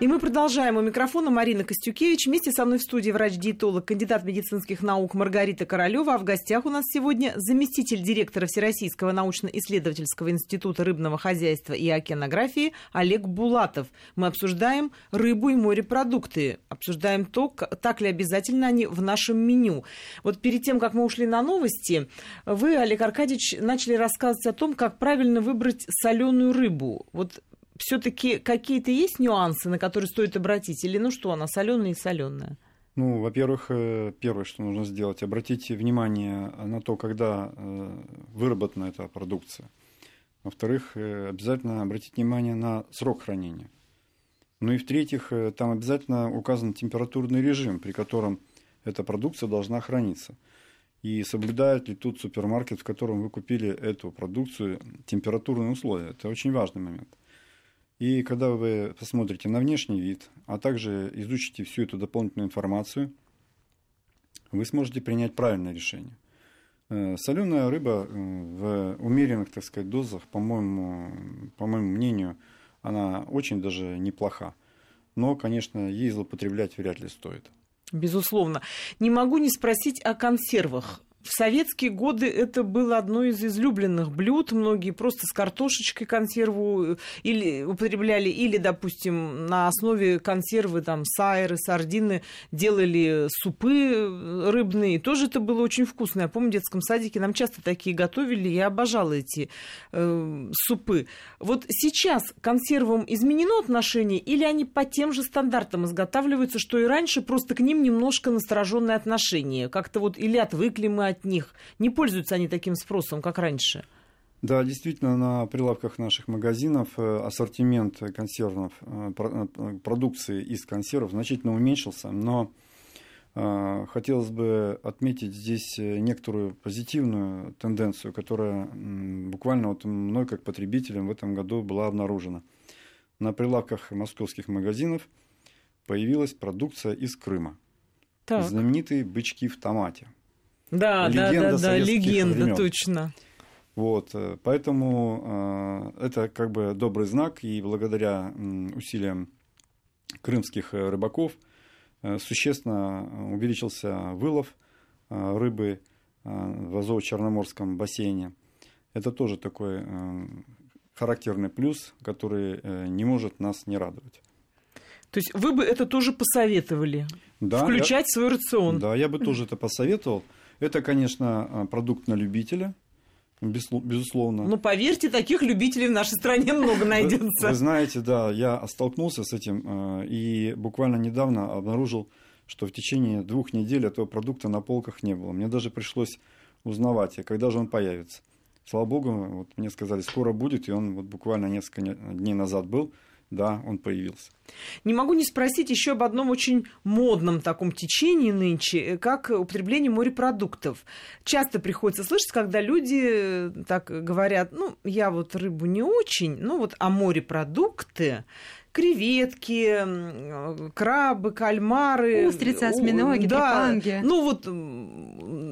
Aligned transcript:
И 0.00 0.08
мы 0.08 0.18
продолжаем. 0.18 0.78
У 0.78 0.80
микрофона 0.80 1.28
Марина 1.28 1.62
Костюкевич. 1.62 2.26
Вместе 2.26 2.52
со 2.52 2.64
мной 2.64 2.78
в 2.78 2.82
студии 2.82 3.10
врач-диетолог, 3.10 3.84
кандидат 3.84 4.24
медицинских 4.24 4.82
наук 4.82 5.12
Маргарита 5.12 5.66
Королева. 5.66 6.14
А 6.14 6.18
в 6.18 6.24
гостях 6.24 6.64
у 6.64 6.70
нас 6.70 6.86
сегодня 6.88 7.34
заместитель 7.36 8.02
директора 8.02 8.46
Всероссийского 8.46 9.12
научно-исследовательского 9.12 10.30
института 10.30 10.84
рыбного 10.84 11.18
хозяйства 11.18 11.74
и 11.74 11.86
океанографии 11.90 12.72
Олег 12.94 13.28
Булатов. 13.28 13.88
Мы 14.16 14.28
обсуждаем 14.28 14.90
рыбу 15.10 15.50
и 15.50 15.54
морепродукты. 15.54 16.60
Обсуждаем 16.70 17.26
то, 17.26 17.48
так 17.82 18.00
ли 18.00 18.08
обязательно 18.08 18.68
они 18.68 18.86
в 18.86 19.02
нашем 19.02 19.36
меню. 19.36 19.84
Вот 20.24 20.40
перед 20.40 20.62
тем, 20.62 20.80
как 20.80 20.94
мы 20.94 21.04
ушли 21.04 21.26
на 21.26 21.42
новости, 21.42 22.08
вы, 22.46 22.74
Олег 22.78 23.02
Аркадьевич, 23.02 23.56
начали 23.60 23.96
рассказывать 23.96 24.46
о 24.46 24.54
том, 24.54 24.72
как 24.72 24.98
правильно 24.98 25.42
выбрать 25.42 25.84
соленую 25.90 26.54
рыбу. 26.54 27.06
Вот 27.12 27.42
все-таки 27.80 28.38
какие-то 28.38 28.90
есть 28.90 29.18
нюансы, 29.18 29.68
на 29.68 29.78
которые 29.78 30.08
стоит 30.08 30.36
обратить? 30.36 30.84
Или 30.84 30.98
ну 30.98 31.10
что, 31.10 31.32
она 31.32 31.46
соленая 31.46 31.90
и 31.90 31.94
соленая? 31.94 32.56
Ну, 32.96 33.20
во-первых, 33.20 33.66
э, 33.70 34.12
первое, 34.20 34.44
что 34.44 34.62
нужно 34.62 34.84
сделать, 34.84 35.22
обратите 35.22 35.74
внимание 35.74 36.50
на 36.50 36.82
то, 36.82 36.96
когда 36.96 37.52
э, 37.56 38.02
выработана 38.34 38.84
эта 38.84 39.08
продукция. 39.08 39.70
Во-вторых, 40.42 40.96
э, 40.96 41.28
обязательно 41.28 41.82
обратите 41.82 42.12
внимание 42.16 42.54
на 42.54 42.84
срок 42.90 43.22
хранения. 43.22 43.70
Ну 44.60 44.72
и 44.72 44.78
в-третьих, 44.78 45.32
там 45.56 45.70
обязательно 45.70 46.30
указан 46.30 46.74
температурный 46.74 47.40
режим, 47.40 47.80
при 47.80 47.92
котором 47.92 48.40
эта 48.84 49.02
продукция 49.02 49.48
должна 49.48 49.80
храниться. 49.80 50.36
И 51.00 51.22
соблюдает 51.22 51.88
ли 51.88 51.94
тут 51.94 52.20
супермаркет, 52.20 52.80
в 52.80 52.84
котором 52.84 53.22
вы 53.22 53.30
купили 53.30 53.70
эту 53.70 54.12
продукцию, 54.12 54.78
температурные 55.06 55.70
условия. 55.70 56.10
Это 56.10 56.28
очень 56.28 56.52
важный 56.52 56.82
момент. 56.82 57.08
И 58.00 58.22
когда 58.22 58.48
вы 58.48 58.94
посмотрите 58.98 59.50
на 59.50 59.60
внешний 59.60 60.00
вид, 60.00 60.30
а 60.46 60.58
также 60.58 61.12
изучите 61.14 61.64
всю 61.64 61.82
эту 61.82 61.98
дополнительную 61.98 62.48
информацию, 62.48 63.12
вы 64.50 64.64
сможете 64.64 65.02
принять 65.02 65.36
правильное 65.36 65.74
решение. 65.74 66.16
Э, 66.88 67.16
Соленая 67.18 67.68
рыба 67.68 68.06
э, 68.08 68.12
в 68.12 68.96
умеренных, 69.00 69.50
так 69.50 69.62
сказать, 69.62 69.90
дозах, 69.90 70.22
по-моему, 70.28 71.50
по 71.58 71.66
моему 71.66 71.90
мнению, 71.90 72.38
она 72.80 73.20
очень 73.24 73.60
даже 73.60 73.98
неплоха. 73.98 74.54
Но, 75.14 75.36
конечно, 75.36 75.90
ей 75.90 76.08
злоупотреблять 76.08 76.78
вряд 76.78 77.00
ли 77.00 77.08
стоит. 77.08 77.50
Безусловно. 77.92 78.62
Не 78.98 79.10
могу 79.10 79.36
не 79.36 79.50
спросить 79.50 80.00
о 80.02 80.14
консервах 80.14 81.02
в 81.22 81.36
советские 81.36 81.90
годы 81.90 82.26
это 82.28 82.62
было 82.62 82.96
одно 82.96 83.24
из 83.24 83.44
излюбленных 83.44 84.10
блюд. 84.10 84.52
Многие 84.52 84.92
просто 84.92 85.26
с 85.26 85.32
картошечкой 85.32 86.06
консерву 86.06 86.84
э, 86.84 86.96
или 87.22 87.62
употребляли, 87.62 88.30
или, 88.30 88.56
допустим, 88.56 89.46
на 89.46 89.68
основе 89.68 90.18
консервы, 90.18 90.80
там, 90.80 91.04
сайры, 91.04 91.56
сардины 91.58 92.22
делали 92.52 93.26
супы 93.28 93.92
э, 93.92 94.50
рыбные. 94.50 94.98
Тоже 94.98 95.26
это 95.26 95.40
было 95.40 95.60
очень 95.60 95.84
вкусно. 95.84 96.22
Я 96.22 96.28
помню, 96.28 96.48
в 96.48 96.52
детском 96.52 96.80
садике 96.80 97.20
нам 97.20 97.34
часто 97.34 97.62
такие 97.62 97.94
готовили. 97.94 98.48
Я 98.48 98.68
обожала 98.68 99.12
эти 99.12 99.50
э, 99.92 100.48
супы. 100.52 101.06
Вот 101.38 101.64
сейчас 101.68 102.32
консервам 102.40 103.04
изменено 103.06 103.60
отношение 103.60 104.18
или 104.18 104.44
они 104.44 104.64
по 104.64 104.86
тем 104.86 105.12
же 105.12 105.22
стандартам 105.22 105.84
изготавливаются, 105.84 106.58
что 106.58 106.78
и 106.78 106.84
раньше, 106.84 107.20
просто 107.20 107.54
к 107.54 107.60
ним 107.60 107.82
немножко 107.82 108.30
настороженное 108.30 108.96
отношение? 108.96 109.68
Как-то 109.68 110.00
вот 110.00 110.16
или 110.16 110.38
отвыкли 110.38 110.88
мы 110.88 111.09
от 111.10 111.24
них? 111.24 111.54
Не 111.78 111.90
пользуются 111.90 112.34
они 112.36 112.48
таким 112.48 112.74
спросом, 112.74 113.22
как 113.22 113.38
раньше? 113.38 113.84
Да, 114.42 114.64
действительно, 114.64 115.16
на 115.18 115.46
прилавках 115.46 115.98
наших 115.98 116.26
магазинов 116.26 116.88
э, 116.96 117.18
ассортимент 117.18 117.98
консервов, 118.16 118.72
э, 118.80 119.12
э, 119.18 119.78
продукции 119.84 120.42
из 120.42 120.64
консервов 120.64 121.10
значительно 121.10 121.54
уменьшился, 121.54 122.10
но 122.10 122.50
хотелось 123.32 124.30
бы 124.30 124.80
отметить 124.82 125.32
здесь 125.32 125.78
некоторую 125.78 126.52
позитивную 126.52 127.54
тенденцию, 127.60 128.12
которая 128.12 128.66
буквально 128.66 129.68
вот 129.68 129.84
мной 129.84 130.26
как 130.26 130.42
потребителем 130.42 131.06
в 131.06 131.12
этом 131.12 131.36
году 131.36 131.62
была 131.62 131.86
обнаружена. 131.86 132.42
На 133.20 133.32
прилавках 133.32 133.92
московских 133.92 134.48
магазинов 134.48 135.08
появилась 135.86 136.34
продукция 136.34 136.92
из 136.92 137.14
Крыма. 137.14 137.56
Так. 138.24 138.42
Знаменитые 138.42 139.04
бычки 139.04 139.46
в 139.46 139.60
томате– 139.60 140.08
да, 140.70 141.08
легенда 141.08 141.52
да, 141.52 141.52
да, 141.52 141.58
да, 141.58 141.78
легенда, 141.78 142.44
времен. 142.44 142.56
точно. 142.56 143.12
Вот, 143.74 144.10
э, 144.14 144.36
поэтому 144.42 145.92
э, 145.98 146.06
это 146.06 146.28
как 146.28 146.50
бы 146.50 146.74
добрый 146.74 147.06
знак, 147.06 147.42
и 147.44 147.62
благодаря 147.62 148.32
усилиям 148.74 149.30
крымских 150.22 150.74
э, 150.74 150.88
рыбаков 150.88 151.32
существенно 152.18 153.34
увеличился 153.34 153.94
вылов 154.14 154.54
рыбы 155.10 155.80
в 156.24 156.78
Азово-Черноморском 156.78 157.76
бассейне. 157.76 158.32
Это 158.94 159.12
тоже 159.12 159.36
такой 159.36 159.86
характерный 160.94 161.50
плюс, 161.50 161.92
который 162.02 162.88
не 162.88 163.04
может 163.04 163.38
нас 163.38 163.66
не 163.66 163.76
радовать. 163.76 164.22
То 165.10 165.18
есть 165.18 165.30
вы 165.34 165.52
бы 165.52 165.62
это 165.62 165.84
тоже 165.84 166.12
посоветовали? 166.12 167.06
Да, 167.38 167.64
включать 167.64 168.06
я, 168.06 168.12
свой 168.14 168.28
рацион? 168.28 168.78
Да, 168.78 168.94
я 168.94 169.08
бы 169.08 169.18
тоже 169.18 169.44
это 169.44 169.56
посоветовал. 169.56 170.22
Это, 170.60 170.82
конечно, 170.82 171.62
а, 171.62 171.66
продукт 171.66 172.06
на 172.06 172.14
любителя, 172.14 172.74
безусловно. 173.40 174.44
Ну, 174.44 174.58
поверьте, 174.58 175.08
таких 175.08 175.42
любителей 175.42 175.88
в 175.88 175.92
нашей 175.92 176.18
стране 176.18 176.52
много 176.52 176.84
найдется. 176.84 177.46
Вы, 177.46 177.48
вы 177.48 177.54
знаете, 177.54 178.00
да, 178.00 178.30
я 178.30 178.66
столкнулся 178.68 179.24
с 179.24 179.32
этим 179.32 179.64
а, 179.66 180.02
и 180.02 180.54
буквально 180.54 180.96
недавно 180.96 181.52
обнаружил, 181.52 182.08
что 182.46 182.66
в 182.66 182.72
течение 182.72 183.22
двух 183.22 183.52
недель 183.54 183.86
этого 183.86 184.04
продукта 184.04 184.48
на 184.48 184.60
полках 184.60 185.02
не 185.02 185.14
было. 185.14 185.32
Мне 185.32 185.48
даже 185.48 185.70
пришлось 185.70 186.18
узнавать, 186.62 187.16
когда 187.24 187.50
же 187.50 187.58
он 187.58 187.68
появится. 187.68 188.20
Слава 188.66 188.84
богу, 188.84 189.10
вот 189.10 189.48
мне 189.56 189.70
сказали, 189.70 190.02
скоро 190.02 190.32
будет, 190.32 190.68
и 190.68 190.72
он 190.72 190.94
вот 190.94 191.06
буквально 191.06 191.46
несколько 191.46 191.80
дней 191.82 192.34
назад 192.34 192.66
был 192.66 192.92
да, 193.30 193.62
он 193.64 193.78
появился. 193.78 194.30
Не 194.84 194.92
могу 194.92 195.14
не 195.14 195.24
спросить 195.24 195.70
еще 195.70 195.92
об 195.92 196.02
одном 196.02 196.30
очень 196.30 196.66
модном 196.82 197.40
таком 197.40 197.70
течении 197.70 198.32
нынче, 198.32 198.80
э, 198.80 198.98
как 198.98 199.30
употребление 199.30 199.90
морепродуктов. 199.90 200.84
Часто 201.24 201.60
приходится 201.60 202.02
слышать, 202.02 202.32
когда 202.32 202.60
люди 202.60 203.00
э, 203.02 203.50
так 203.68 203.84
говорят, 203.86 204.50
ну, 204.52 204.76
я 204.82 205.10
вот 205.10 205.36
рыбу 205.36 205.66
не 205.66 205.82
очень, 205.82 206.36
ну 206.38 206.58
вот, 206.58 206.74
а 206.78 206.90
морепродукты 206.90 208.24
креветки, 208.72 210.70
крабы, 210.74 211.32
кальмары. 211.32 212.28
Устрицы, 212.28 212.64
осьминоги, 212.64 213.26
да, 213.26 213.66
трепанги. 213.68 214.00
Ну 214.02 214.22
вот, 214.22 214.46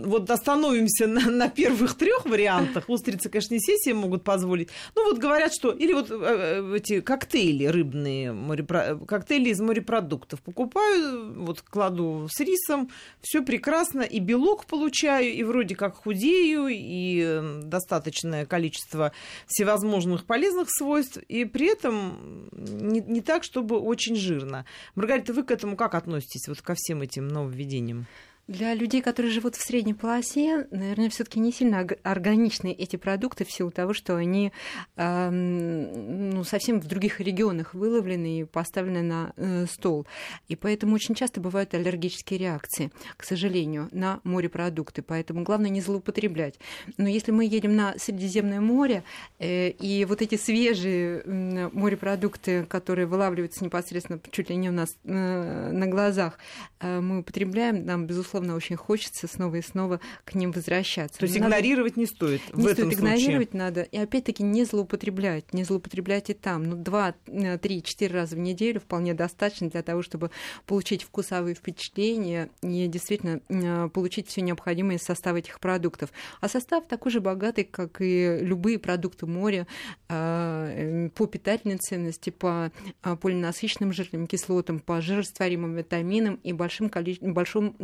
вот 0.08 0.30
остановимся 0.30 1.06
на, 1.06 1.30
на 1.30 1.48
первых 1.48 1.94
трех 1.94 2.26
вариантах. 2.26 2.88
Устрицы, 2.88 3.28
конечно, 3.28 3.54
не 3.54 3.60
все 3.60 3.94
могут 3.94 4.24
позволить. 4.24 4.68
Ну 4.94 5.04
вот 5.04 5.18
говорят, 5.18 5.52
что... 5.52 5.70
Или 5.70 5.92
вот 5.92 6.10
э, 6.10 6.14
э, 6.14 6.76
эти 6.76 7.00
коктейли 7.00 7.66
рыбные, 7.66 8.32
морепро... 8.32 8.98
коктейли 9.06 9.50
из 9.50 9.60
морепродуктов. 9.60 10.42
Покупаю, 10.42 11.44
вот 11.44 11.62
кладу 11.62 12.28
с 12.30 12.40
рисом, 12.40 12.90
все 13.20 13.42
прекрасно, 13.42 14.02
и 14.02 14.18
белок 14.18 14.66
получаю, 14.66 15.32
и 15.32 15.42
вроде 15.42 15.74
как 15.74 15.96
худею, 15.96 16.68
и 16.70 17.62
достаточное 17.62 18.46
количество 18.46 19.12
всевозможных 19.46 20.24
полезных 20.24 20.68
свойств, 20.70 21.18
и 21.28 21.44
при 21.44 21.66
этом 21.66 22.48
не, 22.52 23.00
не 23.00 23.20
так, 23.20 23.44
чтобы 23.44 23.78
очень 23.78 24.16
жирно. 24.16 24.64
Маргарита, 24.94 25.32
вы 25.32 25.42
к 25.42 25.50
этому 25.50 25.76
как 25.76 25.94
относитесь, 25.94 26.48
вот 26.48 26.62
ко 26.62 26.74
всем 26.74 27.02
этим 27.02 27.28
нововведениям? 27.28 28.06
Для 28.48 28.72
людей, 28.72 29.02
которые 29.02 29.30
живут 29.30 29.56
в 29.56 29.60
средней 29.62 29.92
полосе, 29.92 30.66
наверное, 30.70 31.10
все-таки 31.10 31.38
не 31.38 31.52
сильно 31.52 31.86
органичны 32.02 32.72
эти 32.72 32.96
продукты 32.96 33.44
в 33.44 33.52
силу 33.52 33.70
того, 33.70 33.92
что 33.92 34.16
они 34.16 34.52
э, 34.96 35.30
ну, 35.30 36.42
совсем 36.44 36.80
в 36.80 36.86
других 36.86 37.20
регионах 37.20 37.74
выловлены 37.74 38.40
и 38.40 38.44
поставлены 38.44 39.02
на 39.02 39.32
э, 39.36 39.66
стол. 39.66 40.06
И 40.48 40.56
поэтому 40.56 40.94
очень 40.94 41.14
часто 41.14 41.42
бывают 41.42 41.74
аллергические 41.74 42.40
реакции, 42.40 42.90
к 43.18 43.24
сожалению, 43.24 43.90
на 43.92 44.20
морепродукты. 44.24 45.02
Поэтому 45.02 45.42
главное 45.42 45.68
не 45.68 45.82
злоупотреблять. 45.82 46.58
Но 46.96 47.06
если 47.06 47.32
мы 47.32 47.44
едем 47.44 47.76
на 47.76 47.98
Средиземное 47.98 48.62
море, 48.62 49.04
э, 49.38 49.68
и 49.68 50.06
вот 50.06 50.22
эти 50.22 50.36
свежие 50.36 51.20
э, 51.22 51.68
морепродукты, 51.74 52.64
которые 52.64 53.04
вылавливаются 53.04 53.62
непосредственно 53.62 54.18
чуть 54.30 54.48
ли 54.48 54.56
не 54.56 54.70
у 54.70 54.72
нас 54.72 54.96
э, 55.04 55.70
на 55.70 55.86
глазах, 55.86 56.38
э, 56.80 57.00
мы 57.00 57.18
употребляем, 57.18 57.84
нам, 57.84 58.06
безусловно, 58.06 58.37
безусловно, 58.38 58.56
очень 58.56 58.76
хочется 58.76 59.26
снова 59.26 59.56
и 59.56 59.62
снова 59.62 60.00
к 60.24 60.34
ним 60.34 60.52
возвращаться. 60.52 61.18
То 61.18 61.24
есть 61.24 61.38
надо... 61.38 61.56
игнорировать 61.56 61.96
не 61.96 62.06
стоит 62.06 62.40
не 62.54 62.62
в 62.62 62.70
стоит 62.70 62.78
этом 62.78 62.92
игнорировать 62.92 63.50
случае. 63.50 63.64
надо. 63.64 63.82
И 63.82 63.98
опять-таки 63.98 64.42
не 64.42 64.64
злоупотреблять. 64.64 65.52
Не 65.52 65.64
злоупотреблять 65.64 66.30
и 66.30 66.34
там. 66.34 66.64
Ну, 66.64 66.76
два, 66.76 67.14
э, 67.26 67.58
три, 67.58 67.82
четыре 67.82 68.14
раза 68.14 68.36
в 68.36 68.38
неделю 68.38 68.80
вполне 68.80 69.14
достаточно 69.14 69.68
для 69.68 69.82
того, 69.82 70.02
чтобы 70.02 70.30
получить 70.66 71.02
вкусовые 71.02 71.54
впечатления 71.54 72.50
и 72.62 72.86
действительно 72.86 73.40
э, 73.48 73.88
получить 73.88 74.28
все 74.28 74.40
необходимое 74.40 74.96
из 74.96 75.02
состава 75.02 75.38
этих 75.38 75.60
продуктов. 75.60 76.10
А 76.40 76.48
состав 76.48 76.86
такой 76.86 77.12
же 77.12 77.20
богатый, 77.20 77.64
как 77.64 78.00
и 78.00 78.38
любые 78.40 78.78
продукты 78.78 79.26
моря 79.26 79.66
э, 80.08 81.08
по 81.14 81.26
питательной 81.26 81.78
ценности, 81.78 82.30
по 82.30 82.70
полинасыщенным 83.02 83.92
жирным 83.92 84.26
кислотам, 84.26 84.80
по 84.80 85.00
жирорастворимым 85.00 85.74
витаминам 85.74 86.36
и 86.42 86.52
большим 86.52 86.88
количеством, 86.88 87.34
большом 87.34 87.76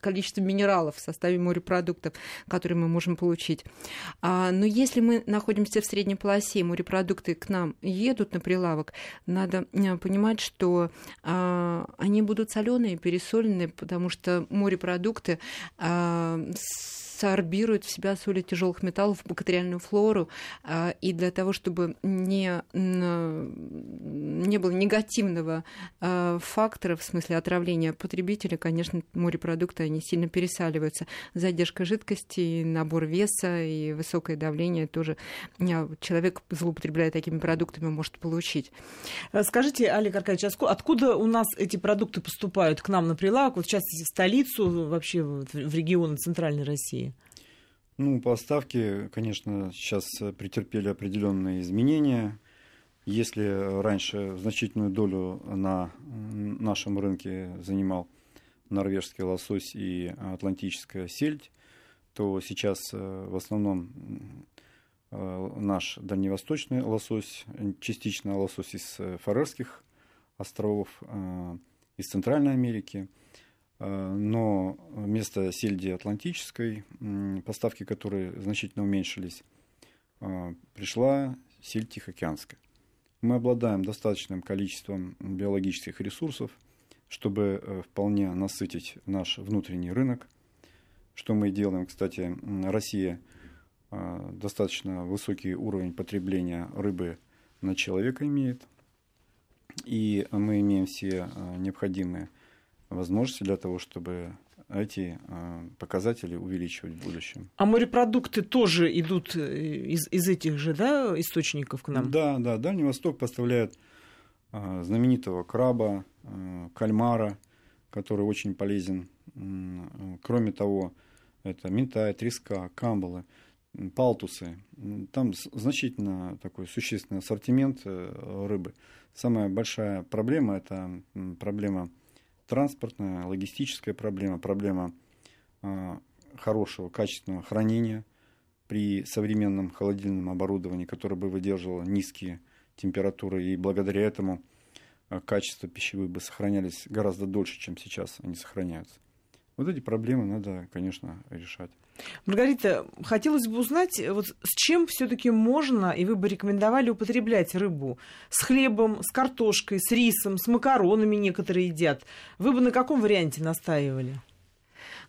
количеством 0.00 0.46
минералов 0.46 0.96
в 0.96 1.00
составе 1.00 1.38
морепродуктов, 1.38 2.14
которые 2.48 2.78
мы 2.78 2.88
можем 2.88 3.16
получить. 3.16 3.64
А, 4.22 4.50
но 4.50 4.66
если 4.66 5.00
мы 5.00 5.22
находимся 5.26 5.80
в 5.80 5.86
средней 5.86 6.16
полосе, 6.16 6.64
морепродукты 6.64 7.34
к 7.34 7.48
нам 7.48 7.76
едут 7.82 8.32
на 8.32 8.40
прилавок, 8.40 8.92
надо 9.26 9.66
э, 9.72 9.96
понимать, 9.96 10.40
что 10.40 10.90
а, 11.22 11.86
они 11.98 12.22
будут 12.22 12.50
соленые, 12.50 12.96
пересоленные, 12.96 13.68
потому 13.68 14.08
что 14.08 14.46
морепродукты 14.50 15.38
а, 15.78 16.40
сорбирует 17.24 17.84
в 17.84 17.90
себя 17.90 18.16
соли 18.16 18.42
тяжелых 18.42 18.82
металлов, 18.82 19.22
бактериальную 19.24 19.78
флору, 19.78 20.28
а, 20.62 20.94
и 21.00 21.14
для 21.14 21.30
того, 21.30 21.54
чтобы 21.54 21.96
не, 22.02 22.62
не 22.74 24.58
было 24.58 24.70
негативного 24.70 25.64
а, 26.02 26.38
фактора 26.38 26.96
в 26.96 27.02
смысле 27.02 27.38
отравления 27.38 27.94
потребителя, 27.94 28.58
конечно, 28.58 29.00
морепродукты, 29.14 29.84
они 29.84 30.02
сильно 30.02 30.28
пересаливаются. 30.28 31.06
Задержка 31.32 31.86
жидкости, 31.86 32.62
набор 32.62 33.06
веса 33.06 33.62
и 33.62 33.94
высокое 33.94 34.36
давление 34.36 34.86
тоже 34.86 35.16
а, 35.58 35.88
человек, 36.00 36.42
злоупотребляя 36.50 37.10
такими 37.10 37.38
продуктами, 37.38 37.88
может 37.88 38.18
получить. 38.18 38.70
Скажите, 39.44 39.90
Олег 39.90 40.14
Аркадьевич, 40.14 40.54
откуда 40.60 41.16
у 41.16 41.24
нас 41.24 41.46
эти 41.56 41.78
продукты 41.78 42.20
поступают 42.20 42.82
к 42.82 42.90
нам 42.90 43.08
на 43.08 43.16
прилавок, 43.16 43.56
вот 43.56 43.64
в 43.64 43.68
частности 43.68 44.04
в 44.04 44.08
столицу, 44.08 44.88
вообще 44.88 45.22
в 45.22 45.74
регионы 45.74 46.16
Центральной 46.16 46.64
России? 46.64 47.13
Ну, 47.96 48.20
поставки, 48.20 49.08
конечно, 49.12 49.70
сейчас 49.72 50.04
претерпели 50.36 50.88
определенные 50.88 51.60
изменения. 51.60 52.40
Если 53.06 53.46
раньше 53.82 54.36
значительную 54.36 54.90
долю 54.90 55.40
на 55.44 55.92
нашем 56.00 56.98
рынке 56.98 57.56
занимал 57.62 58.08
норвежский 58.68 59.22
лосось 59.22 59.76
и 59.76 60.12
атлантическая 60.18 61.06
сельдь, 61.06 61.52
то 62.14 62.40
сейчас 62.40 62.78
э, 62.92 63.26
в 63.28 63.36
основном 63.36 63.92
э, 65.12 65.50
наш 65.56 65.96
дальневосточный 66.00 66.82
лосось, 66.82 67.44
частично 67.78 68.36
лосось 68.36 68.74
из 68.74 68.96
э, 68.98 69.18
Фарерских 69.22 69.84
островов, 70.36 70.88
из 71.96 72.06
Центральной 72.06 72.54
Америки– 72.54 73.06
но 73.78 74.78
вместо 74.90 75.50
сельди 75.52 75.90
атлантической, 75.90 76.84
поставки 77.44 77.84
которой 77.84 78.30
значительно 78.40 78.84
уменьшились, 78.84 79.42
э, 80.20 80.54
пришла 80.74 81.36
сельдь 81.60 81.90
тихоокеанская. 81.90 82.58
Мы 83.20 83.36
обладаем 83.36 83.84
достаточным 83.84 84.42
количеством 84.42 85.16
биологических 85.18 86.00
ресурсов, 86.00 86.52
чтобы 87.08 87.60
э, 87.62 87.82
вполне 87.82 88.32
насытить 88.32 88.96
наш 89.06 89.38
внутренний 89.38 89.92
рынок. 89.92 90.28
Что 91.14 91.34
мы 91.34 91.50
делаем, 91.50 91.86
кстати, 91.86 92.36
Россия 92.64 93.20
достаточно 94.32 95.04
высокий 95.04 95.54
уровень 95.54 95.92
потребления 95.92 96.68
рыбы 96.74 97.18
на 97.60 97.76
человека 97.76 98.26
имеет. 98.26 98.66
И 99.84 100.26
мы 100.32 100.58
имеем 100.58 100.86
все 100.86 101.30
необходимые 101.56 102.30
возможности 102.94 103.42
для 103.42 103.56
того, 103.56 103.78
чтобы 103.78 104.36
эти 104.68 105.18
а, 105.28 105.68
показатели 105.78 106.36
увеличивать 106.36 106.94
в 106.94 107.04
будущем. 107.04 107.50
А 107.56 107.66
морепродукты 107.66 108.42
тоже 108.42 108.98
идут 108.98 109.36
э, 109.36 109.86
из, 109.86 110.08
из 110.10 110.28
этих 110.28 110.58
же 110.58 110.74
да, 110.74 111.14
источников 111.18 111.82
к 111.82 111.88
нам? 111.88 112.10
Да, 112.10 112.38
да. 112.38 112.56
Дальний 112.56 112.84
Восток 112.84 113.18
поставляет 113.18 113.78
а, 114.52 114.82
знаменитого 114.82 115.42
краба, 115.42 116.04
кальмара, 116.74 117.36
который 117.90 118.22
очень 118.22 118.54
полезен. 118.54 119.08
Кроме 120.22 120.52
того, 120.52 120.94
это 121.42 121.70
минтай, 121.70 122.14
треска, 122.14 122.70
камбалы, 122.74 123.24
палтусы. 123.94 124.58
Там 125.12 125.32
значительно 125.34 126.38
такой 126.40 126.66
существенный 126.66 127.18
ассортимент 127.18 127.82
э, 127.84 128.46
рыбы. 128.48 128.74
Самая 129.12 129.48
большая 129.48 130.02
проблема– 130.02 130.56
это 130.56 131.02
проблема 131.38 131.90
транспортная, 132.46 133.26
логистическая 133.26 133.94
проблема, 133.94 134.38
проблема 134.38 134.92
а, 135.62 136.00
хорошего, 136.36 136.88
качественного 136.88 137.42
хранения 137.42 138.04
при 138.68 139.04
современном 139.04 139.70
холодильном 139.70 140.30
оборудовании, 140.30 140.84
которое 140.84 141.16
бы 141.16 141.28
выдерживало 141.28 141.82
низкие 141.82 142.40
температуры, 142.76 143.44
и 143.44 143.56
благодаря 143.56 144.02
этому 144.02 144.42
а, 145.08 145.20
качество 145.20 145.68
пищевых 145.68 146.10
бы 146.10 146.20
сохранялись 146.20 146.86
гораздо 146.86 147.26
дольше, 147.26 147.58
чем 147.60 147.76
сейчас 147.76 148.18
они 148.22 148.34
сохраняются. 148.34 148.98
Вот 149.56 149.68
эти 149.68 149.80
проблемы 149.80 150.24
надо, 150.24 150.66
конечно, 150.72 151.16
решать. 151.30 151.70
Маргарита, 152.26 152.86
хотелось 153.04 153.46
бы 153.46 153.58
узнать, 153.58 154.02
вот 154.08 154.26
с 154.26 154.56
чем 154.56 154.86
все-таки 154.88 155.30
можно, 155.30 155.92
и 155.92 156.04
вы 156.04 156.16
бы 156.16 156.28
рекомендовали 156.28 156.90
употреблять 156.90 157.54
рыбу? 157.54 157.98
С 158.30 158.42
хлебом, 158.42 159.02
с 159.02 159.12
картошкой, 159.12 159.78
с 159.80 159.92
рисом, 159.92 160.38
с 160.38 160.48
макаронами 160.48 161.14
некоторые 161.14 161.68
едят. 161.68 162.04
Вы 162.38 162.52
бы 162.52 162.60
на 162.60 162.72
каком 162.72 163.00
варианте 163.00 163.44
настаивали? 163.44 164.16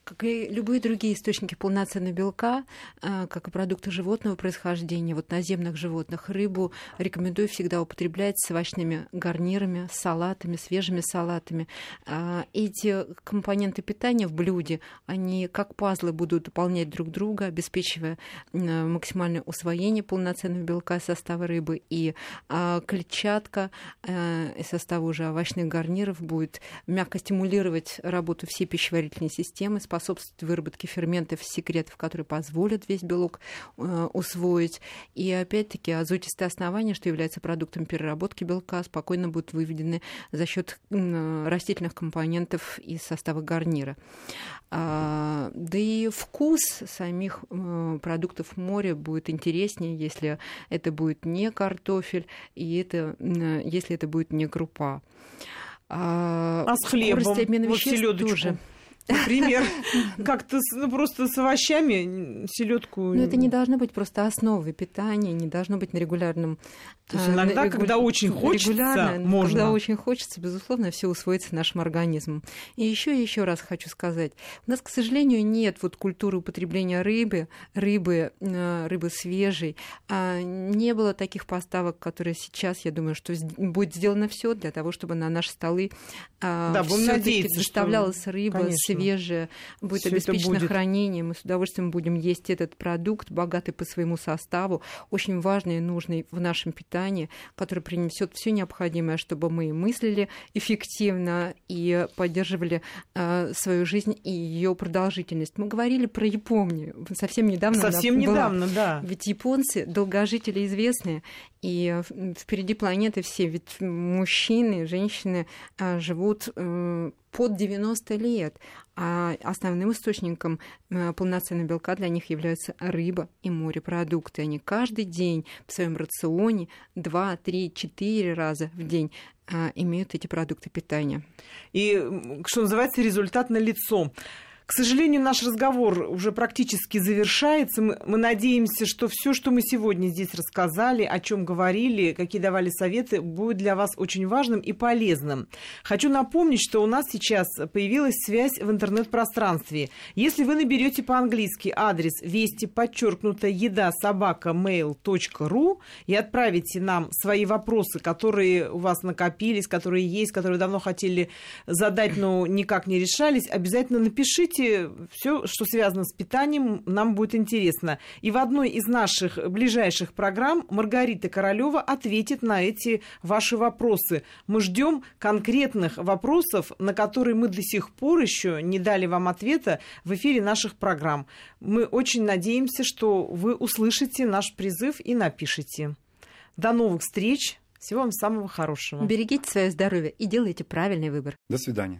Как 0.06 0.24
и 0.24 0.48
любые 0.48 0.80
другие 0.80 1.16
источники 1.16 1.56
полноценного 1.56 2.14
белка, 2.14 2.64
а, 3.02 3.26
как 3.26 3.48
и 3.48 3.52
продукты 3.52 3.90
животного 3.90 4.36
происхождения, 4.36 5.16
вот 5.16 5.32
наземных 5.32 5.76
животных, 5.76 6.30
рыбу 6.30 6.72
рекомендую 7.00 7.50
всегда 7.50 7.82
употреблять 7.82 8.40
с 8.40 8.52
овощными 8.52 9.08
гарнирами, 9.12 9.90
салатами, 9.92 10.58
свежими 10.58 11.02
салатами. 11.02 11.68
А, 12.06 12.46
эти 12.54 13.04
компоненты 13.24 13.82
питания 13.82 14.28
в 14.28 14.34
блюде, 14.34 14.80
они 15.08 15.48
как 15.48 15.76
пазлы 15.76 16.14
будут 16.14 16.44
дополнять 16.44 16.90
друг 16.90 17.10
друга, 17.10 17.46
обеспечивая 17.46 18.20
максимальное 18.54 19.42
усвоение 19.42 20.04
полноценного 20.04 20.64
белка 20.64 21.00
состава 21.00 21.48
рыбы. 21.48 21.82
И 21.90 22.14
а, 22.48 22.82
клетчатка 22.82 23.72
из 24.08 24.68
состава 24.68 25.04
уже 25.04 25.28
овощных 25.30 25.68
гарниров 25.68 26.22
будет 26.22 26.62
мягко 26.86 27.18
стимулировать 27.18 28.00
работу 28.04 28.46
всей 28.48 28.66
пищеварительной 28.66 29.32
системы, 29.32 29.80
способствует 29.96 30.44
выработке 30.44 30.88
ферментов, 30.88 31.42
секретов, 31.44 31.96
которые 31.96 32.26
позволят 32.26 32.88
весь 32.90 33.02
белок 33.02 33.40
э, 33.78 34.08
усвоить. 34.14 34.82
И 35.14 35.32
опять-таки 35.32 35.92
азотистые 35.92 36.48
основания, 36.48 36.94
что 36.94 37.08
является 37.08 37.40
продуктом 37.40 37.86
переработки 37.86 38.44
белка, 38.44 38.84
спокойно 38.84 39.30
будут 39.30 39.54
выведены 39.54 40.02
за 40.32 40.46
счет 40.46 40.80
э, 40.90 41.48
растительных 41.48 41.94
компонентов 41.94 42.78
из 42.80 43.04
состава 43.04 43.42
гарнира. 43.42 43.96
А, 44.70 45.52
да 45.54 45.78
и 45.78 46.10
вкус 46.10 46.62
самих 46.86 47.46
э, 47.50 48.00
продуктов 48.02 48.58
моря 48.58 48.96
будет 48.96 49.30
интереснее, 49.30 49.98
если 49.98 50.40
это 50.70 50.92
будет 50.92 51.24
не 51.24 51.52
картофель, 51.52 52.28
и 52.56 52.78
это, 52.78 53.16
если 53.20 53.96
это 53.96 54.08
будет 54.08 54.34
не 54.34 54.48
крупа. 54.48 55.02
А, 55.88 56.66
а 56.68 56.76
с 56.76 56.86
хлебом? 56.86 57.24
Вот 57.24 57.38
селедочку. 57.38 58.30
тоже 58.30 58.58
например, 59.08 59.64
как-то 60.26 60.60
ну, 60.74 60.90
просто 60.90 61.28
с 61.28 61.38
овощами 61.38 62.46
селедку. 62.48 63.02
Но 63.02 63.24
это 63.24 63.38
не 63.38 63.50
должно 63.50 63.78
быть 63.78 63.92
просто 63.92 64.26
основой 64.26 64.74
питания, 64.74 65.34
не 65.34 65.48
должно 65.48 65.78
быть 65.78 65.94
на 65.94 65.98
регулярном. 65.98 66.58
То 67.08 67.18
есть 67.18 67.30
иногда, 67.30 67.66
регу... 67.66 67.78
когда 67.78 67.98
очень 68.00 68.32
хочется, 68.32 69.20
можно. 69.20 69.60
Когда 69.60 69.72
очень 69.72 69.96
хочется, 69.96 70.42
безусловно, 70.42 70.90
все 70.90 71.08
усвоится 71.08 71.54
нашим 71.54 71.82
организмом. 71.82 72.42
И 72.78 72.84
еще 72.84 73.16
и 73.16 73.22
еще 73.22 73.44
раз 73.44 73.62
хочу 73.62 73.90
сказать, 73.90 74.32
у 74.66 74.72
нас, 74.72 74.82
к 74.82 74.90
сожалению, 74.90 75.46
нет 75.46 75.78
вот 75.82 75.98
культуры 75.98 76.38
употребления 76.38 77.04
рыбы, 77.04 77.48
рыбы, 77.76 78.32
э, 78.40 78.88
рыбы 78.88 79.12
свежей. 79.12 79.78
А 80.10 80.42
не 80.42 80.96
было 80.96 81.14
таких 81.14 81.46
поставок, 81.46 82.00
которые 82.00 82.34
сейчас, 82.34 82.80
я 82.86 82.92
думаю, 82.92 83.14
что 83.14 83.34
будет 83.56 83.94
сделано 83.94 84.28
все 84.28 84.56
для 84.56 84.72
того, 84.72 84.92
чтобы 84.92 85.14
на 85.14 85.30
наши 85.30 85.52
столы 85.52 85.92
а, 86.42 86.74
да, 86.74 86.82
все-таки 86.84 87.48
доставлялась 87.56 88.22
что... 88.22 88.32
рыба 88.32 88.60
Конечно 88.60 88.78
свежее, 88.96 89.50
будет 89.80 90.02
Всё 90.02 90.10
обеспечено 90.10 90.56
будет. 90.56 90.70
хранение. 90.70 91.24
Мы 91.24 91.36
с 91.36 91.42
удовольствием 91.42 91.92
будем 91.92 92.16
есть 92.16 92.50
этот 92.50 92.76
продукт, 92.76 93.30
богатый 93.30 93.74
по 93.74 93.86
своему 93.86 94.18
составу, 94.18 94.82
очень 95.12 95.40
важный 95.40 95.78
и 95.78 95.82
нужный 95.82 96.26
в 96.32 96.40
нашем 96.40 96.72
питании 96.72 96.95
питания, 96.96 97.30
который 97.56 97.82
принесет 97.82 98.32
все 98.34 98.52
необходимое, 98.52 99.18
чтобы 99.18 99.50
мы 99.50 99.74
мыслили 99.74 100.30
эффективно 100.54 101.54
и 101.68 102.08
поддерживали 102.16 102.82
э, 103.16 103.52
свою 103.54 103.86
жизнь 103.86 104.18
и 104.24 104.32
ее 104.32 104.76
продолжительность. 104.76 105.58
Мы 105.58 105.68
говорили 105.68 106.06
про 106.06 106.26
Японию 106.26 107.06
совсем 107.14 107.48
недавно. 107.48 107.82
Совсем 107.82 108.18
недавно, 108.18 108.68
да. 108.68 109.02
Ведь 109.04 109.28
японцы 109.28 109.86
долгожители 109.86 110.66
известные, 110.66 111.22
и 111.62 112.02
впереди 112.38 112.74
планеты 112.74 113.22
все, 113.22 113.48
ведь 113.48 113.82
мужчины, 113.82 114.86
женщины 114.86 115.48
э, 115.78 116.00
живут 116.00 116.48
э, 116.56 117.12
под 117.36 117.58
90 117.58 118.16
лет, 118.16 118.58
а 118.96 119.36
основным 119.44 119.92
источником 119.92 120.60
э, 120.90 121.12
полноценного 121.12 121.68
белка 121.68 121.96
для 121.96 122.08
них 122.08 122.30
являются 122.30 122.76
рыба 122.80 123.28
и 123.44 123.50
морепродукты. 123.50 124.44
Они 124.44 124.58
каждый 124.58 125.04
день 125.04 125.46
в 125.68 125.74
своем 125.74 125.98
рационе 125.98 126.70
2, 126.96 127.38
3, 127.38 127.74
4 127.76 128.34
раза 128.34 128.72
в 128.74 128.88
день 128.88 129.12
а, 129.48 129.72
имеют 129.76 130.16
эти 130.16 130.28
продукты 130.28 130.70
питания. 130.70 131.24
И, 131.74 132.42
что 132.46 132.62
называется, 132.62 133.02
результат 133.02 133.50
на 133.50 133.58
лицо. 133.58 134.12
К 134.66 134.74
сожалению, 134.74 135.22
наш 135.22 135.44
разговор 135.44 136.08
уже 136.10 136.32
практически 136.32 136.98
завершается. 136.98 137.84
Мы, 137.84 138.00
мы 138.08 138.18
надеемся, 138.18 138.88
что 138.88 139.08
все, 139.08 139.32
что 139.32 139.52
мы 139.52 139.62
сегодня 139.62 140.08
здесь 140.08 140.34
рассказали, 140.34 141.04
о 141.04 141.20
чем 141.20 141.46
говорили, 141.46 142.14
какие 142.14 142.42
давали 142.42 142.72
советы, 142.72 143.22
будет 143.22 143.58
для 143.58 143.76
вас 143.76 143.92
очень 143.96 144.26
важным 144.26 144.60
и 144.60 144.74
полезным. 144.74 145.48
Хочу 145.84 146.10
напомнить, 146.10 146.62
что 146.68 146.82
у 146.82 146.88
нас 146.88 147.06
сейчас 147.12 147.46
появилась 147.74 148.16
связь 148.26 148.58
в 148.60 148.72
интернет-пространстве. 148.72 149.92
Если 150.16 150.44
вы 150.44 150.56
наберете 150.56 151.04
по-английски 151.04 151.72
адрес 151.76 152.20
вести 152.24 152.66
подчеркнуто 152.66 153.48
еда 153.48 153.92
собака 153.92 154.50
mail.ru 154.50 155.78
и 156.08 156.16
отправите 156.16 156.82
нам 156.82 157.10
свои 157.12 157.46
вопросы, 157.46 158.00
которые 158.00 158.72
у 158.72 158.80
вас 158.80 159.04
накопились, 159.04 159.68
которые 159.68 160.08
есть, 160.08 160.32
которые 160.32 160.58
давно 160.58 160.80
хотели 160.80 161.30
задать, 161.68 162.18
но 162.18 162.48
никак 162.48 162.88
не 162.88 162.98
решались, 162.98 163.48
обязательно 163.48 164.00
напишите 164.00 164.55
Пишите 164.56 164.90
все, 165.12 165.46
что 165.48 165.66
связано 165.66 166.06
с 166.06 166.14
питанием, 166.14 166.82
нам 166.86 167.16
будет 167.16 167.36
интересно. 167.36 168.00
И 168.22 168.32
в 168.32 168.38
одной 168.38 168.70
из 168.70 168.86
наших 168.86 169.38
ближайших 169.50 170.14
программ 170.14 170.66
Маргарита 170.70 171.28
Королева 171.30 171.82
ответит 171.82 172.42
на 172.42 172.64
эти 172.64 173.02
ваши 173.22 173.58
вопросы. 173.58 174.24
Мы 174.48 174.62
ждем 174.62 175.04
конкретных 175.20 175.98
вопросов, 175.98 176.72
на 176.80 176.94
которые 176.94 177.36
мы 177.36 177.50
до 177.50 177.62
сих 177.62 177.92
пор 177.92 178.22
еще 178.22 178.62
не 178.62 178.80
дали 178.80 179.06
вам 179.08 179.28
ответа 179.28 179.80
в 180.04 180.14
эфире 180.14 180.42
наших 180.42 180.76
программ. 180.76 181.28
Мы 181.60 181.84
очень 181.84 182.24
надеемся, 182.24 182.84
что 182.84 183.26
вы 183.26 183.56
услышите 183.56 184.26
наш 184.26 184.54
призыв 184.56 185.02
и 185.04 185.16
напишите. 185.16 185.96
До 186.56 186.72
новых 186.72 187.02
встреч. 187.02 187.60
Всего 187.80 188.00
вам 188.02 188.12
самого 188.12 188.48
хорошего. 188.48 189.06
Берегите 189.06 189.50
свое 189.50 189.70
здоровье 189.70 190.10
и 190.12 190.26
делайте 190.26 190.64
правильный 190.64 191.12
выбор. 191.12 191.36
До 191.50 191.58
свидания. 191.58 192.00